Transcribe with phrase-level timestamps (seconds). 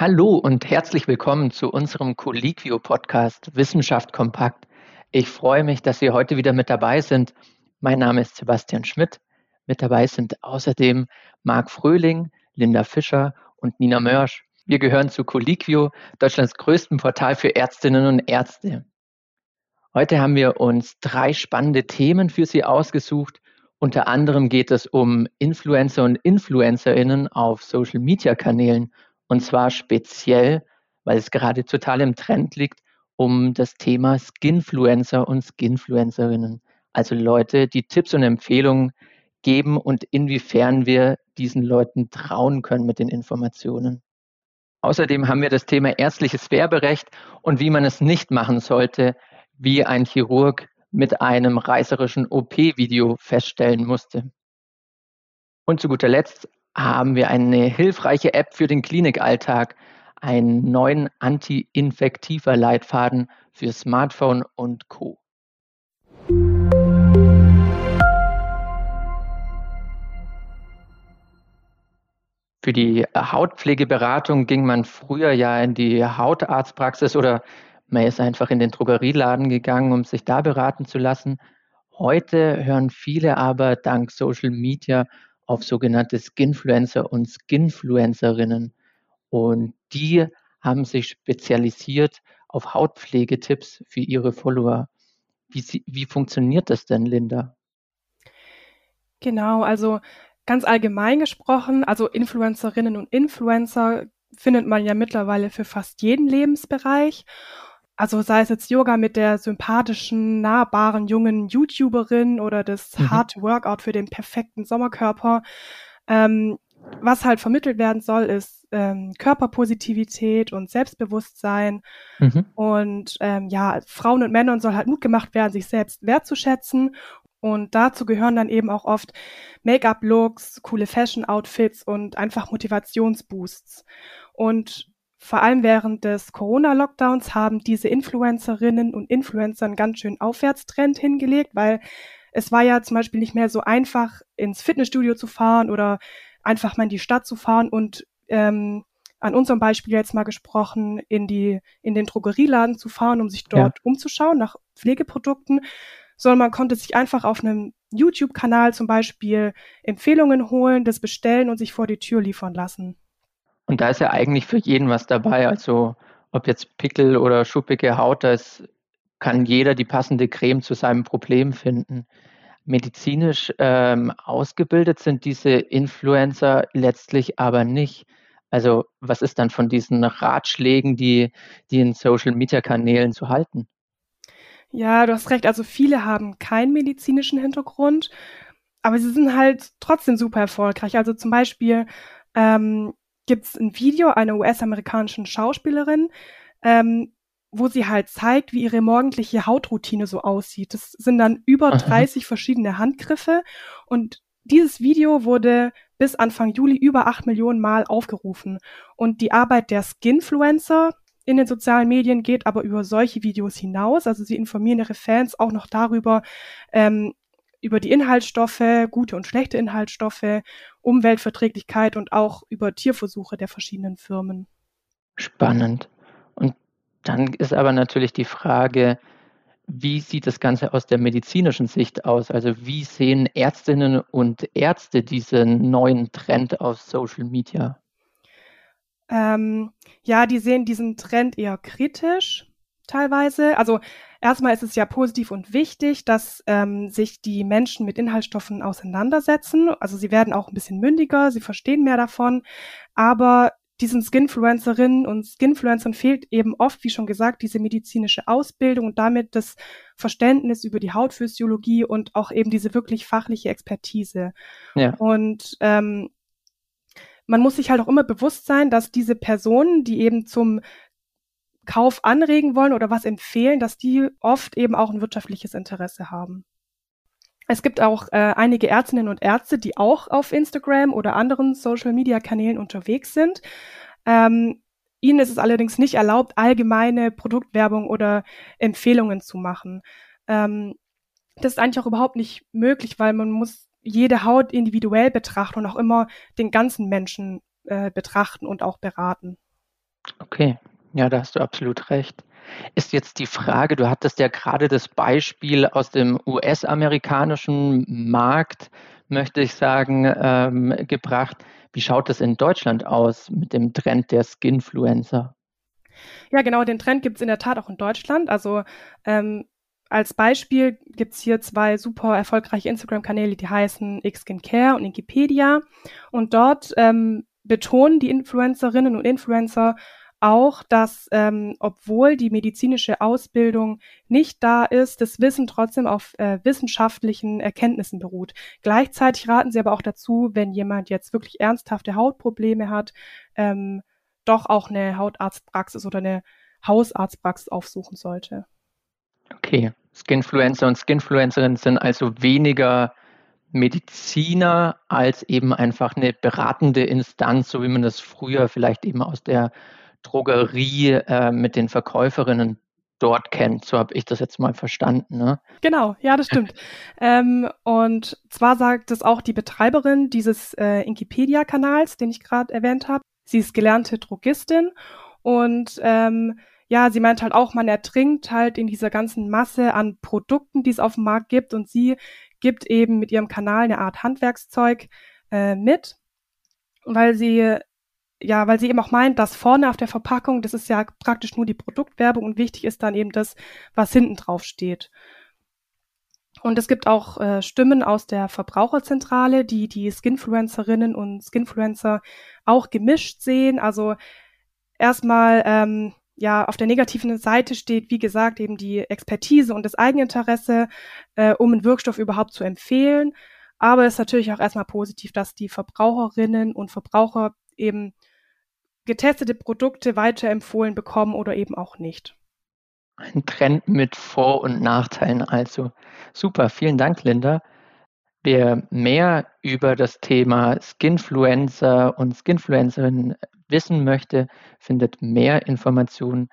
[0.00, 4.66] Hallo und herzlich willkommen zu unserem Colliquio-Podcast Wissenschaft kompakt.
[5.10, 7.34] Ich freue mich, dass Sie heute wieder mit dabei sind.
[7.80, 9.20] Mein Name ist Sebastian Schmidt.
[9.66, 11.06] Mit dabei sind außerdem
[11.42, 14.46] Marc Fröhling, Linda Fischer und Nina Mörsch.
[14.64, 18.86] Wir gehören zu Colliquio, Deutschlands größten Portal für Ärztinnen und Ärzte.
[19.92, 23.42] Heute haben wir uns drei spannende Themen für Sie ausgesucht.
[23.78, 28.92] Unter anderem geht es um Influencer und Influencerinnen auf Social-Media-Kanälen
[29.30, 30.64] und zwar speziell,
[31.04, 32.80] weil es gerade total im Trend liegt,
[33.14, 36.60] um das Thema Skinfluencer und Skinfluencerinnen.
[36.92, 38.90] Also Leute, die Tipps und Empfehlungen
[39.42, 44.02] geben und inwiefern wir diesen Leuten trauen können mit den Informationen.
[44.80, 47.08] Außerdem haben wir das Thema ärztliches Werberecht
[47.40, 49.14] und wie man es nicht machen sollte,
[49.56, 54.32] wie ein Chirurg mit einem reißerischen OP-Video feststellen musste.
[55.66, 59.74] Und zu guter Letzt haben wir eine hilfreiche App für den Klinikalltag,
[60.20, 65.18] einen neuen anti-infektiver Leitfaden für Smartphone und Co.
[72.62, 77.42] Für die Hautpflegeberatung ging man früher ja in die Hautarztpraxis oder
[77.88, 81.38] man ist einfach in den Drogerieladen gegangen, um sich da beraten zu lassen.
[81.98, 85.06] Heute hören viele aber dank Social Media
[85.50, 88.72] auf sogenannte Skinfluencer und Skinfluencerinnen.
[89.30, 90.28] Und die
[90.60, 94.88] haben sich spezialisiert auf Hautpflegetipps für ihre Follower.
[95.48, 97.56] Wie, wie funktioniert das denn, Linda?
[99.18, 99.98] Genau, also
[100.46, 104.06] ganz allgemein gesprochen, also Influencerinnen und Influencer
[104.38, 107.24] findet man ja mittlerweile für fast jeden Lebensbereich.
[108.00, 113.10] Also sei es jetzt Yoga mit der sympathischen, nahbaren jungen YouTuberin oder das mhm.
[113.10, 115.42] harte Workout für den perfekten Sommerkörper.
[116.06, 116.56] Ähm,
[117.02, 121.82] was halt vermittelt werden soll, ist ähm, Körperpositivität und Selbstbewusstsein.
[122.20, 122.46] Mhm.
[122.54, 126.96] Und ähm, ja, Frauen und Männern soll halt Mut gemacht werden, sich selbst wertzuschätzen.
[127.40, 129.12] Und dazu gehören dann eben auch oft
[129.62, 133.84] Make-up-Looks, coole Fashion-Outfits und einfach Motivationsboosts.
[134.32, 134.89] Und
[135.22, 141.50] vor allem während des Corona-Lockdowns haben diese Influencerinnen und Influencer einen ganz schön Aufwärtstrend hingelegt,
[141.52, 141.80] weil
[142.32, 145.98] es war ja zum Beispiel nicht mehr so einfach, ins Fitnessstudio zu fahren oder
[146.42, 148.84] einfach mal in die Stadt zu fahren und ähm,
[149.20, 153.44] an unserem Beispiel jetzt mal gesprochen, in die, in den Drogerieladen zu fahren, um sich
[153.44, 153.82] dort ja.
[153.82, 155.60] umzuschauen nach Pflegeprodukten,
[156.16, 161.58] sondern man konnte sich einfach auf einem YouTube-Kanal zum Beispiel Empfehlungen holen, das bestellen und
[161.58, 162.96] sich vor die Tür liefern lassen.
[163.70, 165.46] Und da ist ja eigentlich für jeden was dabei.
[165.46, 165.94] Also
[166.32, 168.34] ob jetzt Pickel oder schuppige Haut, da
[169.20, 172.04] kann jeder die passende Creme zu seinem Problem finden.
[172.64, 178.06] Medizinisch ähm, ausgebildet sind diese Influencer letztlich aber nicht.
[178.50, 181.30] Also was ist dann von diesen Ratschlägen, die,
[181.70, 183.68] die in Social-Media-Kanälen zu halten?
[184.72, 185.46] Ja, du hast recht.
[185.46, 188.10] Also viele haben keinen medizinischen Hintergrund,
[188.82, 190.96] aber sie sind halt trotzdem super erfolgreich.
[190.96, 191.86] Also zum Beispiel
[192.34, 192.94] ähm,
[193.30, 196.08] gibt es ein Video einer US-amerikanischen Schauspielerin,
[196.62, 197.12] ähm,
[197.52, 200.74] wo sie halt zeigt, wie ihre morgendliche Hautroutine so aussieht.
[200.74, 203.44] Das sind dann über 30 verschiedene Handgriffe
[203.86, 208.58] und dieses Video wurde bis Anfang Juli über 8 Millionen Mal aufgerufen.
[208.96, 210.90] Und die Arbeit der Skinfluencer
[211.24, 214.08] in den sozialen Medien geht aber über solche Videos hinaus.
[214.08, 216.22] Also sie informieren ihre Fans auch noch darüber,
[216.72, 217.14] ähm,
[217.60, 220.42] über die Inhaltsstoffe, gute und schlechte Inhaltsstoffe,
[220.80, 224.46] Umweltverträglichkeit und auch über Tierversuche der verschiedenen Firmen.
[225.16, 225.88] Spannend.
[226.34, 226.54] Und
[227.02, 228.98] dann ist aber natürlich die Frage,
[229.66, 232.30] wie sieht das Ganze aus der medizinischen Sicht aus?
[232.30, 237.78] Also wie sehen Ärztinnen und Ärzte diesen neuen Trend auf Social Media?
[239.08, 239.72] Ähm,
[240.02, 242.46] ja, die sehen diesen Trend eher kritisch
[242.86, 243.58] teilweise.
[243.58, 243.80] Also
[244.20, 249.70] erstmal ist es ja positiv und wichtig, dass ähm, sich die Menschen mit Inhaltsstoffen auseinandersetzen.
[249.80, 252.42] Also sie werden auch ein bisschen mündiger, sie verstehen mehr davon.
[252.94, 258.98] Aber diesen Skinfluencerinnen und Skinfluencern fehlt eben oft, wie schon gesagt, diese medizinische Ausbildung und
[258.98, 259.56] damit das
[259.96, 264.32] Verständnis über die Hautphysiologie und auch eben diese wirklich fachliche Expertise.
[264.74, 264.94] Ja.
[264.98, 266.10] Und ähm,
[267.26, 270.60] man muss sich halt auch immer bewusst sein, dass diese Personen, die eben zum
[271.70, 276.44] Kauf anregen wollen oder was empfehlen, dass die oft eben auch ein wirtschaftliches Interesse haben.
[277.46, 282.58] Es gibt auch äh, einige Ärztinnen und Ärzte, die auch auf Instagram oder anderen Social-Media-Kanälen
[282.58, 283.40] unterwegs sind.
[284.04, 284.62] Ähm,
[285.00, 288.24] ihnen ist es allerdings nicht erlaubt, allgemeine Produktwerbung oder
[288.58, 289.82] Empfehlungen zu machen.
[290.26, 290.74] Ähm,
[291.36, 295.66] das ist eigentlich auch überhaupt nicht möglich, weil man muss jede Haut individuell betrachten und
[295.66, 299.38] auch immer den ganzen Menschen äh, betrachten und auch beraten.
[300.18, 300.58] Okay,
[300.92, 302.24] ja, da hast du absolut recht.
[302.74, 308.70] Ist jetzt die Frage, du hattest ja gerade das Beispiel aus dem US-amerikanischen Markt,
[309.08, 311.36] möchte ich sagen, ähm, gebracht.
[311.72, 315.36] Wie schaut es in Deutschland aus mit dem Trend der Skinfluencer?
[316.32, 318.30] Ja, genau, den Trend gibt es in der Tat auch in Deutschland.
[318.30, 318.62] Also
[319.04, 319.44] ähm,
[319.88, 325.60] als Beispiel gibt es hier zwei super erfolgreiche Instagram-Kanäle, die heißen Xskincare und Wikipedia.
[326.10, 329.76] Und dort ähm, betonen die Influencerinnen und Influencer
[330.20, 336.38] auch, dass ähm, obwohl die medizinische Ausbildung nicht da ist, das Wissen trotzdem auf äh,
[336.44, 338.32] wissenschaftlichen Erkenntnissen beruht.
[338.62, 342.92] Gleichzeitig raten sie aber auch dazu, wenn jemand jetzt wirklich ernsthafte Hautprobleme hat,
[343.34, 343.82] ähm,
[344.24, 346.22] doch auch eine Hautarztpraxis oder eine
[346.66, 348.44] Hausarztpraxis aufsuchen sollte.
[349.34, 352.94] Okay, Skinfluencer und Skinfluencerinnen sind also weniger
[353.52, 359.22] Mediziner als eben einfach eine beratende Instanz, so wie man das früher vielleicht eben aus
[359.22, 359.50] der
[360.02, 362.60] Drogerie äh, mit den Verkäuferinnen
[363.00, 363.64] dort kennt.
[363.64, 365.18] So habe ich das jetzt mal verstanden.
[365.18, 365.40] Ne?
[365.62, 366.54] Genau, ja, das stimmt.
[367.00, 372.88] ähm, und zwar sagt es auch die Betreiberin dieses äh, Wikipedia-Kanals, den ich gerade erwähnt
[372.88, 373.02] habe.
[373.24, 374.70] Sie ist gelernte Drogistin
[375.22, 376.38] und ähm,
[376.68, 380.70] ja, sie meint halt auch, man ertrinkt halt in dieser ganzen Masse an Produkten, die
[380.70, 381.96] es auf dem Markt gibt und sie
[382.38, 384.88] gibt eben mit ihrem Kanal eine Art Handwerkszeug
[385.32, 385.96] äh, mit,
[386.84, 387.58] weil sie
[388.20, 391.36] ja, weil sie eben auch meint, dass vorne auf der Verpackung, das ist ja praktisch
[391.36, 393.34] nur die Produktwerbung und wichtig ist dann eben das,
[393.74, 394.90] was hinten drauf steht.
[396.42, 402.00] Und es gibt auch äh, Stimmen aus der Verbraucherzentrale, die die Skinfluencerinnen und Skinfluencer
[402.44, 403.58] auch gemischt sehen.
[403.58, 403.94] Also
[404.78, 409.74] erstmal ähm, ja auf der negativen Seite steht, wie gesagt, eben die Expertise und das
[409.74, 410.68] Eigeninteresse,
[411.16, 413.12] äh, um einen Wirkstoff überhaupt zu empfehlen.
[413.58, 417.92] Aber es ist natürlich auch erstmal positiv, dass die Verbraucherinnen und Verbraucher eben
[418.90, 422.16] getestete Produkte weiterempfohlen bekommen oder eben auch nicht.
[422.96, 425.70] Ein Trend mit Vor- und Nachteilen also.
[426.12, 427.40] Super, vielen Dank, Linda.
[428.24, 433.14] Wer mehr über das Thema Skinfluencer und Skinfluencerinnen
[433.48, 434.26] wissen möchte,
[434.58, 436.28] findet mehr Informationen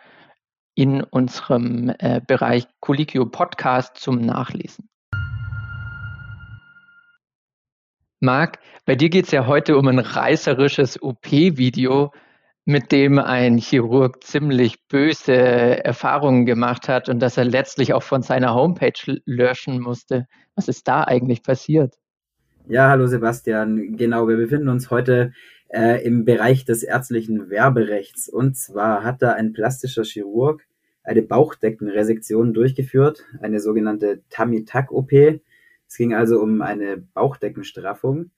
[0.74, 4.89] in unserem äh, Bereich Colicchio Podcast zum Nachlesen.
[8.19, 12.12] Marc, bei dir geht es ja heute um ein reißerisches OP-Video
[12.67, 18.23] mit dem ein Chirurg ziemlich böse Erfahrungen gemacht hat und dass er letztlich auch von
[18.23, 20.27] seiner Homepage löschen musste.
[20.53, 21.95] Was ist da eigentlich passiert?
[22.67, 23.95] Ja, hallo Sebastian.
[23.95, 25.31] Genau, wir befinden uns heute
[25.69, 28.27] äh, im Bereich des ärztlichen Werberechts.
[28.27, 30.67] Und zwar hat da ein plastischer Chirurg
[31.03, 35.13] eine Bauchdeckenresektion durchgeführt, eine sogenannte Tummy-Tuck-OP.
[35.13, 38.31] Es ging also um eine Bauchdeckenstraffung.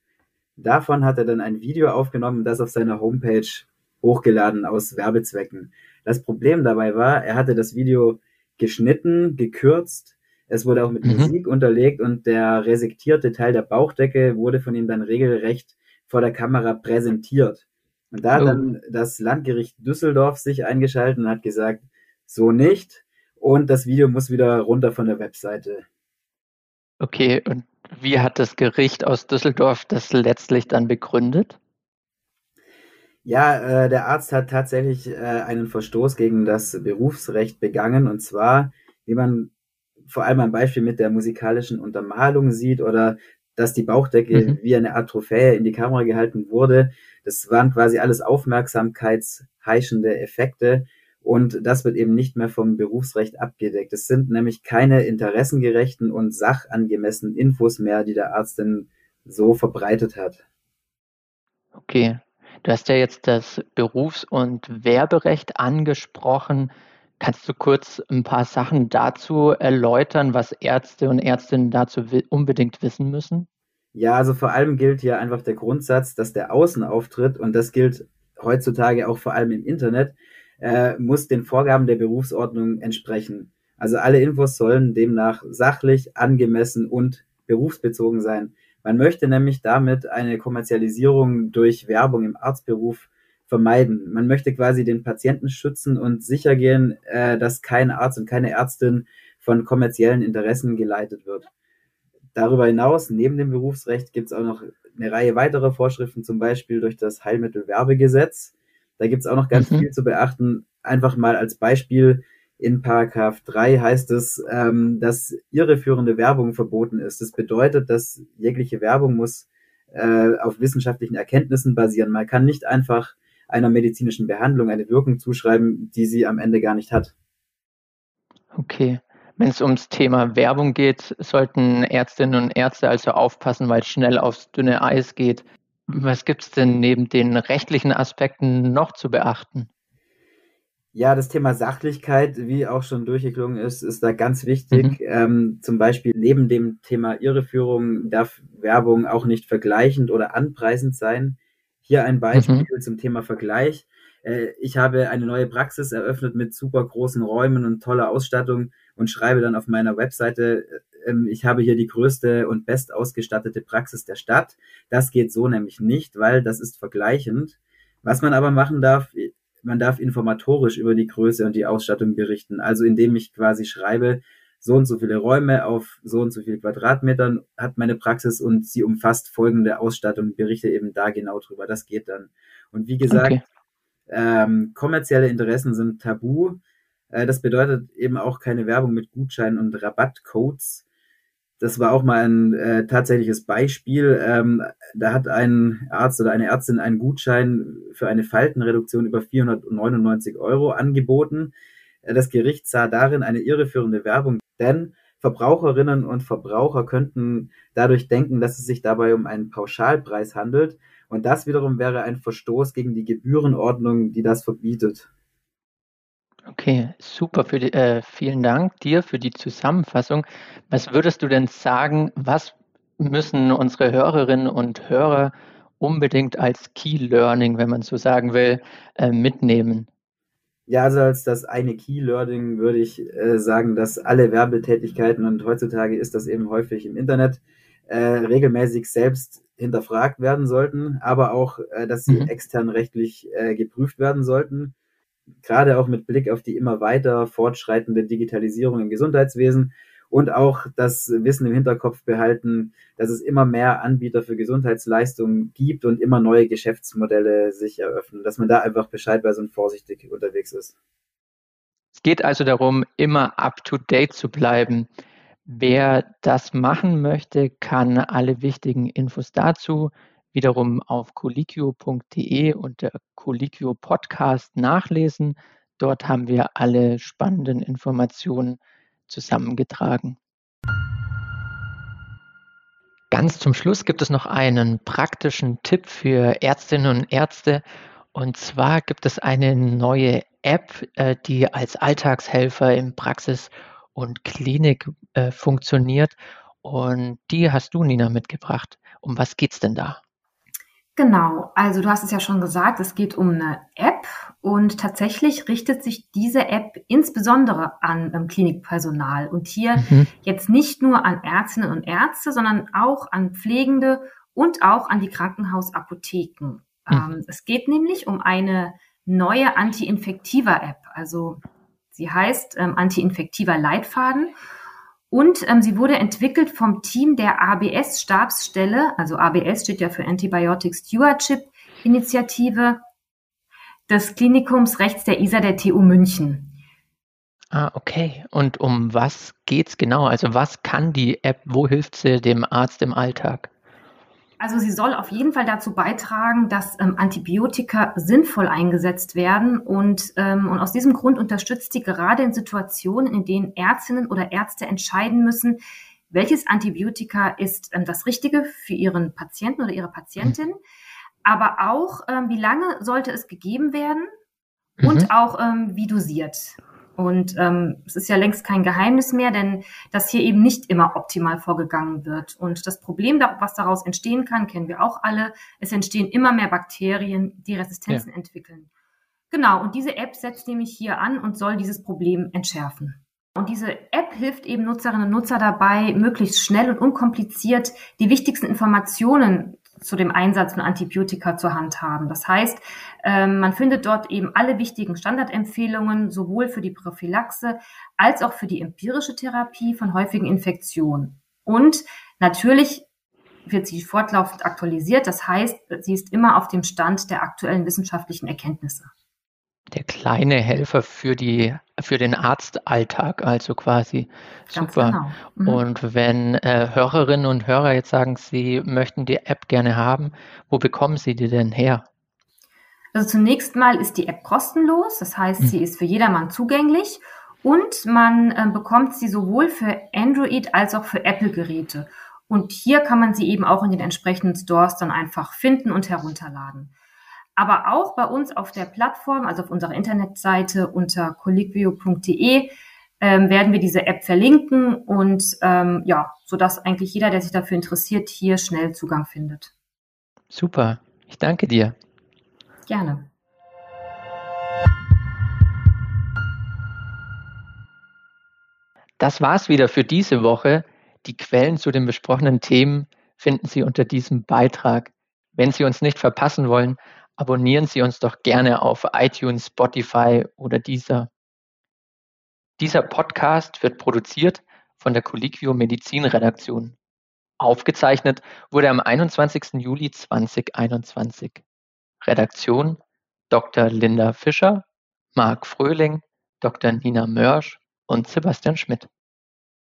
[0.54, 3.48] Davon hat er dann ein Video aufgenommen, das auf seiner Homepage
[4.02, 5.72] hochgeladen aus Werbezwecken.
[6.04, 8.20] Das Problem dabei war, er hatte das Video
[8.58, 10.16] geschnitten, gekürzt,
[10.50, 11.16] es wurde auch mit mhm.
[11.16, 15.76] Musik unterlegt und der resektierte Teil der Bauchdecke wurde von ihm dann regelrecht
[16.08, 17.68] vor der Kamera präsentiert.
[18.10, 18.46] Und da hat oh.
[18.46, 21.84] dann das Landgericht Düsseldorf sich eingeschaltet und hat gesagt,
[22.26, 23.04] so nicht.
[23.36, 25.84] Und das Video muss wieder runter von der Webseite.
[26.98, 27.64] Okay, und
[28.00, 31.60] wie hat das Gericht aus Düsseldorf das letztlich dann begründet?
[33.30, 38.72] Ja, äh, der Arzt hat tatsächlich äh, einen Verstoß gegen das Berufsrecht begangen und zwar,
[39.06, 39.52] wie man
[40.08, 43.18] vor allem ein Beispiel mit der musikalischen Untermalung sieht oder
[43.54, 44.58] dass die Bauchdecke mhm.
[44.64, 46.90] wie eine Art Trophäe in die Kamera gehalten wurde.
[47.24, 50.86] Das waren quasi alles aufmerksamkeitsheischende Effekte
[51.20, 53.92] und das wird eben nicht mehr vom Berufsrecht abgedeckt.
[53.92, 58.88] Es sind nämlich keine interessengerechten und sachangemessenen Infos mehr, die der Arzt denn
[59.24, 60.48] so verbreitet hat.
[61.72, 62.18] Okay,
[62.62, 66.70] Du hast ja jetzt das Berufs- und Werberecht angesprochen.
[67.18, 73.10] Kannst du kurz ein paar Sachen dazu erläutern, was Ärzte und Ärztinnen dazu unbedingt wissen
[73.10, 73.46] müssen?
[73.92, 78.06] Ja, also vor allem gilt hier einfach der Grundsatz, dass der Außenauftritt, und das gilt
[78.40, 80.14] heutzutage auch vor allem im Internet,
[80.60, 83.52] äh, muss den Vorgaben der Berufsordnung entsprechen.
[83.76, 88.54] Also alle Infos sollen demnach sachlich, angemessen und berufsbezogen sein.
[88.82, 93.08] Man möchte nämlich damit eine Kommerzialisierung durch Werbung im Arztberuf
[93.46, 94.12] vermeiden.
[94.12, 98.50] Man möchte quasi den Patienten schützen und sicher gehen, äh, dass kein Arzt und keine
[98.50, 99.06] Ärztin
[99.38, 101.46] von kommerziellen Interessen geleitet wird.
[102.32, 104.62] Darüber hinaus, neben dem Berufsrecht, gibt es auch noch
[104.96, 108.54] eine Reihe weiterer Vorschriften, zum Beispiel durch das Heilmittelwerbegesetz.
[108.98, 109.80] Da gibt es auch noch ganz mhm.
[109.80, 110.66] viel zu beachten.
[110.82, 112.22] Einfach mal als Beispiel,
[112.60, 117.20] in Paragraph 3 heißt es, ähm, dass irreführende Werbung verboten ist.
[117.20, 119.48] Das bedeutet, dass jegliche Werbung muss
[119.92, 122.10] äh, auf wissenschaftlichen Erkenntnissen basieren.
[122.10, 123.14] Man kann nicht einfach
[123.48, 127.14] einer medizinischen Behandlung eine Wirkung zuschreiben, die sie am Ende gar nicht hat.
[128.56, 129.00] Okay.
[129.36, 134.18] Wenn es ums Thema Werbung geht, sollten Ärztinnen und Ärzte also aufpassen, weil es schnell
[134.18, 135.44] aufs dünne Eis geht.
[135.86, 139.70] Was gibt es denn neben den rechtlichen Aspekten noch zu beachten?
[140.92, 144.84] Ja, das Thema Sachlichkeit, wie auch schon durchgeklungen ist, ist da ganz wichtig.
[144.84, 144.96] Mhm.
[145.00, 151.38] Ähm, zum Beispiel neben dem Thema Irreführung darf Werbung auch nicht vergleichend oder anpreisend sein.
[151.80, 152.80] Hier ein Beispiel mhm.
[152.80, 153.86] zum Thema Vergleich.
[154.22, 159.08] Äh, ich habe eine neue Praxis eröffnet mit super großen Räumen und toller Ausstattung und
[159.10, 160.66] schreibe dann auf meiner Webseite,
[161.04, 164.56] äh, ähm, ich habe hier die größte und best ausgestattete Praxis der Stadt.
[164.88, 167.60] Das geht so nämlich nicht, weil das ist vergleichend.
[168.02, 169.14] Was man aber machen darf,
[169.62, 172.60] man darf informatorisch über die Größe und die Ausstattung berichten.
[172.60, 174.20] Also indem ich quasi schreibe,
[174.60, 178.66] so und so viele Räume auf so und so viele Quadratmetern hat meine Praxis und
[178.66, 181.66] sie umfasst folgende Ausstattung, berichte eben da genau drüber.
[181.66, 182.28] Das geht dann.
[182.70, 183.42] Und wie gesagt, okay.
[184.08, 186.58] ähm, kommerzielle Interessen sind tabu.
[187.08, 190.86] Äh, das bedeutet eben auch keine Werbung mit Gutscheinen und Rabattcodes
[191.60, 194.18] das war auch mal ein äh, tatsächliches Beispiel.
[194.26, 194.62] Ähm,
[194.94, 200.70] da hat ein Arzt oder eine Ärztin einen Gutschein für eine Faltenreduktion über 499 Euro
[200.70, 201.52] angeboten.
[202.00, 208.40] Äh, das Gericht sah darin eine irreführende Werbung, denn Verbraucherinnen und Verbraucher könnten dadurch denken,
[208.40, 210.78] dass es sich dabei um einen Pauschalpreis handelt.
[211.08, 215.10] Und das wiederum wäre ein Verstoß gegen die Gebührenordnung, die das verbietet.
[216.50, 217.44] Okay, super.
[217.44, 220.26] Für die, äh, vielen Dank dir für die Zusammenfassung.
[220.68, 222.54] Was würdest du denn sagen, was
[222.98, 225.32] müssen unsere Hörerinnen und Hörer
[225.78, 228.60] unbedingt als Key Learning, wenn man so sagen will,
[228.96, 229.86] äh, mitnehmen?
[230.66, 235.44] Ja, also als das eine Key Learning würde ich äh, sagen, dass alle Werbetätigkeiten und
[235.44, 237.40] heutzutage ist das eben häufig im Internet
[237.86, 242.28] äh, regelmäßig selbst hinterfragt werden sollten, aber auch, äh, dass sie mhm.
[242.28, 244.74] extern rechtlich äh, geprüft werden sollten
[245.42, 249.72] gerade auch mit Blick auf die immer weiter fortschreitende Digitalisierung im Gesundheitswesen
[250.10, 255.84] und auch das Wissen im Hinterkopf behalten, dass es immer mehr Anbieter für Gesundheitsleistungen gibt
[255.84, 260.52] und immer neue Geschäftsmodelle sich eröffnen, dass man da einfach Bescheid weiß und vorsichtig unterwegs
[260.52, 260.76] ist.
[261.94, 264.88] Es geht also darum, immer up-to-date zu bleiben.
[265.44, 269.90] Wer das machen möchte, kann alle wichtigen Infos dazu
[270.32, 275.34] wiederum auf colliquio.de unter Colliquio Podcast nachlesen.
[275.78, 278.58] Dort haben wir alle spannenden Informationen
[279.06, 280.18] zusammengetragen.
[283.10, 287.62] Ganz zum Schluss gibt es noch einen praktischen Tipp für Ärztinnen und Ärzte.
[288.12, 293.50] Und zwar gibt es eine neue App, äh, die als Alltagshelfer in Praxis
[293.92, 296.14] und Klinik äh, funktioniert.
[296.62, 298.78] Und die hast du, Nina, mitgebracht.
[299.00, 300.00] Um was geht es denn da?
[301.00, 304.06] Genau, also du hast es ja schon gesagt, es geht um eine App
[304.42, 310.06] und tatsächlich richtet sich diese App insbesondere an ähm, Klinikpersonal und hier mhm.
[310.20, 314.02] jetzt nicht nur an Ärztinnen und Ärzte, sondern auch an Pflegende
[314.34, 316.66] und auch an die Krankenhausapotheken.
[316.86, 316.92] Mhm.
[316.92, 318.74] Ähm, es geht nämlich um eine
[319.06, 321.40] neue anti-infektiver App, also
[321.92, 324.34] sie heißt ähm, anti-infektiver Leitfaden
[325.10, 330.74] und ähm, sie wurde entwickelt vom Team der ABS-Stabsstelle, also ABS steht ja für Antibiotic
[330.74, 331.40] Stewardship
[331.82, 332.80] Initiative
[333.88, 336.46] des Klinikums rechts der ISA der TU München.
[337.50, 338.24] Ah, okay.
[338.30, 340.06] Und um was geht's genau?
[340.06, 343.50] Also was kann die App, wo hilft sie dem Arzt im Alltag?
[344.40, 350.14] Also sie soll auf jeden Fall dazu beitragen, dass ähm, Antibiotika sinnvoll eingesetzt werden und,
[350.16, 354.64] ähm, und aus diesem Grund unterstützt sie gerade in Situationen, in denen Ärztinnen oder Ärzte
[354.64, 355.58] entscheiden müssen,
[356.08, 360.54] welches Antibiotika ist ähm, das Richtige für ihren Patienten oder ihre Patientin,
[361.22, 364.06] aber auch, ähm, wie lange sollte es gegeben werden
[364.82, 365.10] und mhm.
[365.10, 366.56] auch ähm, wie dosiert.
[366.96, 370.96] Und ähm, es ist ja längst kein Geheimnis mehr, denn dass hier eben nicht immer
[370.96, 372.36] optimal vorgegangen wird.
[372.36, 375.32] Und das Problem, was daraus entstehen kann, kennen wir auch alle.
[375.60, 378.16] Es entstehen immer mehr Bakterien, die Resistenzen ja.
[378.16, 378.70] entwickeln.
[379.30, 382.96] Genau, und diese App setzt nämlich hier an und soll dieses Problem entschärfen.
[383.32, 388.46] Und diese App hilft eben Nutzerinnen und Nutzer dabei, möglichst schnell und unkompliziert die wichtigsten
[388.46, 392.08] Informationen zu dem Einsatz von Antibiotika zur Hand haben.
[392.08, 392.58] Das heißt,
[393.04, 397.58] ähm, man findet dort eben alle wichtigen Standardempfehlungen, sowohl für die Prophylaxe
[397.96, 401.20] als auch für die empirische Therapie von häufigen Infektionen.
[401.44, 401.84] Und
[402.18, 402.84] natürlich
[403.46, 405.06] wird sie fortlaufend aktualisiert.
[405.06, 408.84] Das heißt, sie ist immer auf dem Stand der aktuellen wissenschaftlichen Erkenntnisse
[409.74, 414.08] der kleine Helfer für die für den Arztalltag, also quasi
[414.54, 414.86] Ganz super.
[414.86, 415.10] Genau.
[415.36, 415.48] Mhm.
[415.48, 420.12] Und wenn äh, Hörerinnen und Hörer jetzt sagen, sie möchten die App gerne haben,
[420.48, 421.84] wo bekommen sie die denn her?
[422.92, 426.98] Also zunächst mal ist die App kostenlos, das heißt, sie ist für jedermann zugänglich
[427.42, 431.88] und man äh, bekommt sie sowohl für Android als auch für Apple-Geräte.
[432.26, 435.88] Und hier kann man sie eben auch in den entsprechenden Stores dann einfach finden und
[435.88, 436.74] herunterladen.
[437.40, 442.50] Aber auch bei uns auf der Plattform, also auf unserer Internetseite unter colliquio.de,
[443.00, 447.54] ähm, werden wir diese App verlinken und ähm, ja, sodass eigentlich jeder, der sich dafür
[447.54, 449.54] interessiert, hier schnell Zugang findet.
[450.28, 451.74] Super, ich danke dir.
[452.66, 453.08] Gerne.
[458.98, 460.66] Das war's wieder für diese Woche.
[461.06, 464.92] Die Quellen zu den besprochenen Themen finden Sie unter diesem Beitrag.
[465.32, 466.76] Wenn Sie uns nicht verpassen wollen,
[467.20, 471.10] abonnieren Sie uns doch gerne auf iTunes, Spotify oder dieser.
[472.60, 474.42] Dieser Podcast wird produziert
[474.78, 476.78] von der Colliquio Medizin Redaktion.
[477.38, 479.60] Aufgezeichnet wurde am 21.
[479.60, 481.44] Juli 2021.
[482.06, 482.78] Redaktion
[483.28, 483.68] Dr.
[483.68, 484.64] Linda Fischer,
[485.14, 486.00] Marc Fröhling,
[486.40, 486.72] Dr.
[486.72, 488.88] Nina Mörsch und Sebastian Schmidt.